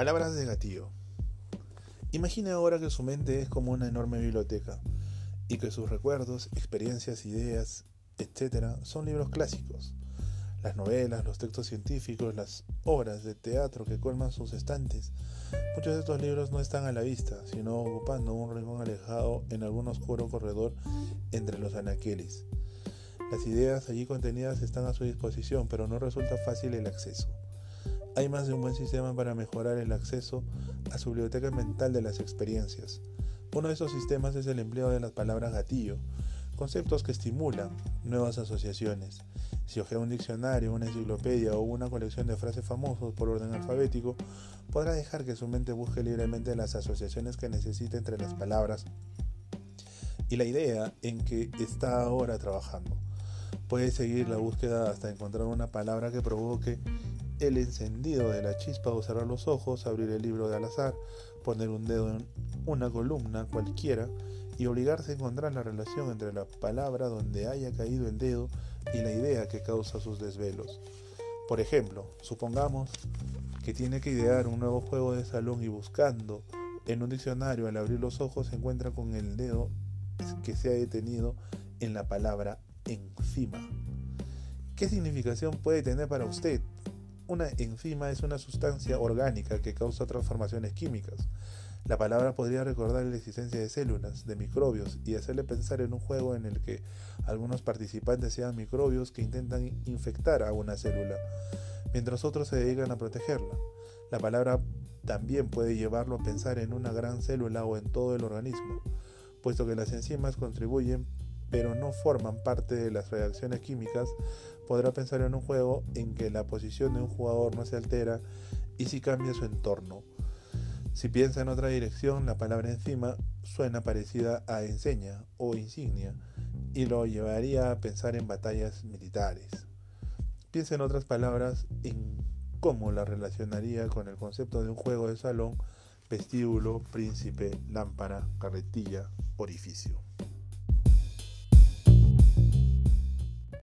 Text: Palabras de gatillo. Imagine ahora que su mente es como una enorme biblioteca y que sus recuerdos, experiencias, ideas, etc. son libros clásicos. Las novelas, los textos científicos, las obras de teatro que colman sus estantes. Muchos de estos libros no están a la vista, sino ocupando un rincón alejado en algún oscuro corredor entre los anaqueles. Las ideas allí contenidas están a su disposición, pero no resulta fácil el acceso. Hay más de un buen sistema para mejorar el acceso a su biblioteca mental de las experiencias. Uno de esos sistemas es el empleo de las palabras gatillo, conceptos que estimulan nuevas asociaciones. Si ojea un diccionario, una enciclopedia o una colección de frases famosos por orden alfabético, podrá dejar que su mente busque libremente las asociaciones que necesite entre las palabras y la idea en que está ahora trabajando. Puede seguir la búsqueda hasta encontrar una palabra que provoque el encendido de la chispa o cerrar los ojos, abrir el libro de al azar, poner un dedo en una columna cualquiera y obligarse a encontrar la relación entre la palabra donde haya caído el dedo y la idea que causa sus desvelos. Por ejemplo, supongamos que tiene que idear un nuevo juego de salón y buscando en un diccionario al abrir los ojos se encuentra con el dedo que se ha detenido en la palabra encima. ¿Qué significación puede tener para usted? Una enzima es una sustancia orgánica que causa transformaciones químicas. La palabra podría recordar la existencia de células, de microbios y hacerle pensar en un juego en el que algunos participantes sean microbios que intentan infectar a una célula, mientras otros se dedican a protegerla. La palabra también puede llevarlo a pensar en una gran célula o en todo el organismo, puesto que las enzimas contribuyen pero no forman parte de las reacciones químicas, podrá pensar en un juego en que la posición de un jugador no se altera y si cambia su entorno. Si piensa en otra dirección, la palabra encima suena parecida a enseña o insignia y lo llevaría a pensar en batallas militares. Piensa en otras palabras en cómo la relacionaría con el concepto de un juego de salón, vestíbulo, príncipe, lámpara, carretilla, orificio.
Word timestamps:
Palabras 0.00 0.34
de 0.34 0.46
gatillo. 0.46 0.88
Imagine 2.12 2.52
ahora 2.52 2.78
que 2.78 2.88
su 2.88 3.02
mente 3.02 3.42
es 3.42 3.50
como 3.50 3.72
una 3.72 3.86
enorme 3.86 4.18
biblioteca 4.18 4.80
y 5.46 5.58
que 5.58 5.70
sus 5.70 5.90
recuerdos, 5.90 6.48
experiencias, 6.56 7.26
ideas, 7.26 7.84
etc. 8.16 8.76
son 8.82 9.04
libros 9.04 9.28
clásicos. 9.28 9.92
Las 10.62 10.74
novelas, 10.74 11.22
los 11.26 11.36
textos 11.36 11.66
científicos, 11.66 12.34
las 12.34 12.64
obras 12.82 13.24
de 13.24 13.34
teatro 13.34 13.84
que 13.84 14.00
colman 14.00 14.32
sus 14.32 14.54
estantes. 14.54 15.12
Muchos 15.76 15.92
de 15.92 16.00
estos 16.00 16.18
libros 16.22 16.50
no 16.50 16.60
están 16.60 16.86
a 16.86 16.92
la 16.92 17.02
vista, 17.02 17.36
sino 17.44 17.76
ocupando 17.76 18.32
un 18.32 18.56
rincón 18.56 18.80
alejado 18.80 19.44
en 19.50 19.62
algún 19.64 19.86
oscuro 19.86 20.30
corredor 20.30 20.72
entre 21.30 21.58
los 21.58 21.74
anaqueles. 21.74 22.46
Las 23.30 23.46
ideas 23.46 23.90
allí 23.90 24.06
contenidas 24.06 24.62
están 24.62 24.86
a 24.86 24.94
su 24.94 25.04
disposición, 25.04 25.68
pero 25.68 25.88
no 25.88 25.98
resulta 25.98 26.38
fácil 26.38 26.72
el 26.72 26.86
acceso. 26.86 27.28
Hay 28.20 28.28
más 28.28 28.46
de 28.46 28.52
un 28.52 28.60
buen 28.60 28.74
sistema 28.74 29.16
para 29.16 29.34
mejorar 29.34 29.78
el 29.78 29.92
acceso 29.92 30.44
a 30.92 30.98
su 30.98 31.08
biblioteca 31.08 31.50
mental 31.50 31.94
de 31.94 32.02
las 32.02 32.20
experiencias. 32.20 33.00
Uno 33.56 33.68
de 33.68 33.72
esos 33.72 33.90
sistemas 33.90 34.36
es 34.36 34.46
el 34.46 34.58
empleo 34.58 34.90
de 34.90 35.00
las 35.00 35.12
palabras 35.12 35.54
gatillo, 35.54 35.96
conceptos 36.54 37.02
que 37.02 37.12
estimulan 37.12 37.70
nuevas 38.04 38.36
asociaciones. 38.36 39.22
Si 39.64 39.80
ojea 39.80 39.98
un 39.98 40.10
diccionario, 40.10 40.74
una 40.74 40.84
enciclopedia 40.84 41.54
o 41.54 41.62
una 41.62 41.88
colección 41.88 42.26
de 42.26 42.36
frases 42.36 42.62
famosos 42.62 43.14
por 43.14 43.30
orden 43.30 43.54
alfabético, 43.54 44.16
podrá 44.70 44.92
dejar 44.92 45.24
que 45.24 45.34
su 45.34 45.48
mente 45.48 45.72
busque 45.72 46.02
libremente 46.02 46.54
las 46.54 46.74
asociaciones 46.74 47.38
que 47.38 47.48
necesite 47.48 47.96
entre 47.96 48.18
las 48.18 48.34
palabras 48.34 48.84
y 50.28 50.36
la 50.36 50.44
idea 50.44 50.92
en 51.00 51.24
que 51.24 51.50
está 51.58 52.02
ahora 52.02 52.36
trabajando. 52.36 52.98
Puede 53.66 53.90
seguir 53.90 54.28
la 54.28 54.36
búsqueda 54.36 54.90
hasta 54.90 55.08
encontrar 55.08 55.46
una 55.46 55.68
palabra 55.68 56.12
que 56.12 56.20
provoque 56.20 56.78
el 57.40 57.56
encendido 57.56 58.30
de 58.30 58.42
la 58.42 58.56
chispa 58.56 58.90
o 58.90 59.02
cerrar 59.02 59.26
los 59.26 59.48
ojos, 59.48 59.86
abrir 59.86 60.10
el 60.10 60.22
libro 60.22 60.48
de 60.48 60.56
al 60.56 60.64
azar, 60.64 60.94
poner 61.42 61.68
un 61.68 61.84
dedo 61.84 62.10
en 62.10 62.26
una 62.66 62.90
columna 62.90 63.46
cualquiera 63.46 64.08
y 64.58 64.66
obligarse 64.66 65.12
a 65.12 65.14
encontrar 65.14 65.54
la 65.54 65.62
relación 65.62 66.10
entre 66.10 66.32
la 66.32 66.44
palabra 66.44 67.08
donde 67.08 67.46
haya 67.46 67.72
caído 67.72 68.06
el 68.06 68.18
dedo 68.18 68.48
y 68.92 68.98
la 68.98 69.10
idea 69.10 69.48
que 69.48 69.62
causa 69.62 70.00
sus 70.00 70.18
desvelos. 70.18 70.80
Por 71.48 71.60
ejemplo, 71.60 72.06
supongamos 72.22 72.90
que 73.64 73.74
tiene 73.74 74.00
que 74.00 74.10
idear 74.10 74.46
un 74.46 74.60
nuevo 74.60 74.80
juego 74.80 75.14
de 75.14 75.24
salón 75.24 75.62
y 75.62 75.68
buscando 75.68 76.42
en 76.86 77.02
un 77.02 77.10
diccionario 77.10 77.68
al 77.68 77.76
abrir 77.76 78.00
los 78.00 78.20
ojos 78.20 78.48
se 78.48 78.56
encuentra 78.56 78.90
con 78.90 79.14
el 79.14 79.36
dedo 79.36 79.70
que 80.42 80.56
se 80.56 80.68
ha 80.68 80.72
detenido 80.72 81.34
en 81.80 81.94
la 81.94 82.08
palabra 82.08 82.58
encima. 82.84 83.58
¿Qué 84.76 84.88
significación 84.88 85.52
puede 85.56 85.82
tener 85.82 86.08
para 86.08 86.24
usted? 86.24 86.60
Una 87.30 87.48
enzima 87.58 88.10
es 88.10 88.24
una 88.24 88.38
sustancia 88.38 88.98
orgánica 88.98 89.62
que 89.62 89.72
causa 89.72 90.04
transformaciones 90.04 90.72
químicas. 90.72 91.28
La 91.84 91.96
palabra 91.96 92.34
podría 92.34 92.64
recordar 92.64 93.04
la 93.04 93.16
existencia 93.16 93.60
de 93.60 93.68
células, 93.68 94.26
de 94.26 94.34
microbios 94.34 94.98
y 95.04 95.14
hacerle 95.14 95.44
pensar 95.44 95.80
en 95.80 95.92
un 95.92 96.00
juego 96.00 96.34
en 96.34 96.44
el 96.44 96.60
que 96.60 96.82
algunos 97.26 97.62
participantes 97.62 98.34
sean 98.34 98.56
microbios 98.56 99.12
que 99.12 99.22
intentan 99.22 99.80
infectar 99.86 100.42
a 100.42 100.52
una 100.52 100.76
célula, 100.76 101.14
mientras 101.92 102.24
otros 102.24 102.48
se 102.48 102.56
dedican 102.56 102.90
a 102.90 102.98
protegerla. 102.98 103.54
La 104.10 104.18
palabra 104.18 104.58
también 105.04 105.48
puede 105.50 105.76
llevarlo 105.76 106.16
a 106.16 106.24
pensar 106.24 106.58
en 106.58 106.72
una 106.72 106.90
gran 106.90 107.22
célula 107.22 107.64
o 107.64 107.76
en 107.76 107.92
todo 107.92 108.16
el 108.16 108.24
organismo, 108.24 108.82
puesto 109.40 109.68
que 109.68 109.76
las 109.76 109.92
enzimas 109.92 110.36
contribuyen 110.36 111.06
pero 111.50 111.74
no 111.74 111.92
forman 111.92 112.42
parte 112.42 112.74
de 112.74 112.90
las 112.90 113.10
reacciones 113.10 113.60
químicas, 113.60 114.08
podrá 114.66 114.92
pensar 114.92 115.20
en 115.20 115.34
un 115.34 115.40
juego 115.40 115.82
en 115.94 116.14
que 116.14 116.30
la 116.30 116.46
posición 116.46 116.94
de 116.94 117.00
un 117.00 117.08
jugador 117.08 117.56
no 117.56 117.66
se 117.66 117.76
altera 117.76 118.20
y 118.78 118.86
si 118.86 119.00
cambia 119.00 119.34
su 119.34 119.44
entorno. 119.44 120.02
Si 120.92 121.08
piensa 121.08 121.40
en 121.40 121.48
otra 121.48 121.68
dirección, 121.68 122.26
la 122.26 122.36
palabra 122.36 122.70
encima 122.70 123.16
suena 123.42 123.80
parecida 123.80 124.44
a 124.46 124.62
enseña 124.64 125.24
o 125.38 125.54
insignia 125.54 126.14
y 126.74 126.86
lo 126.86 127.06
llevaría 127.06 127.70
a 127.70 127.80
pensar 127.80 128.16
en 128.16 128.26
batallas 128.26 128.84
militares. 128.84 129.48
Piensa 130.50 130.74
en 130.74 130.80
otras 130.80 131.04
palabras 131.04 131.66
en 131.84 132.16
cómo 132.60 132.92
la 132.92 133.04
relacionaría 133.04 133.88
con 133.88 134.08
el 134.08 134.16
concepto 134.16 134.62
de 134.62 134.70
un 134.70 134.76
juego 134.76 135.08
de 135.08 135.16
salón, 135.16 135.56
vestíbulo, 136.08 136.82
príncipe, 136.90 137.50
lámpara, 137.68 138.28
carretilla, 138.38 139.10
orificio. 139.36 140.02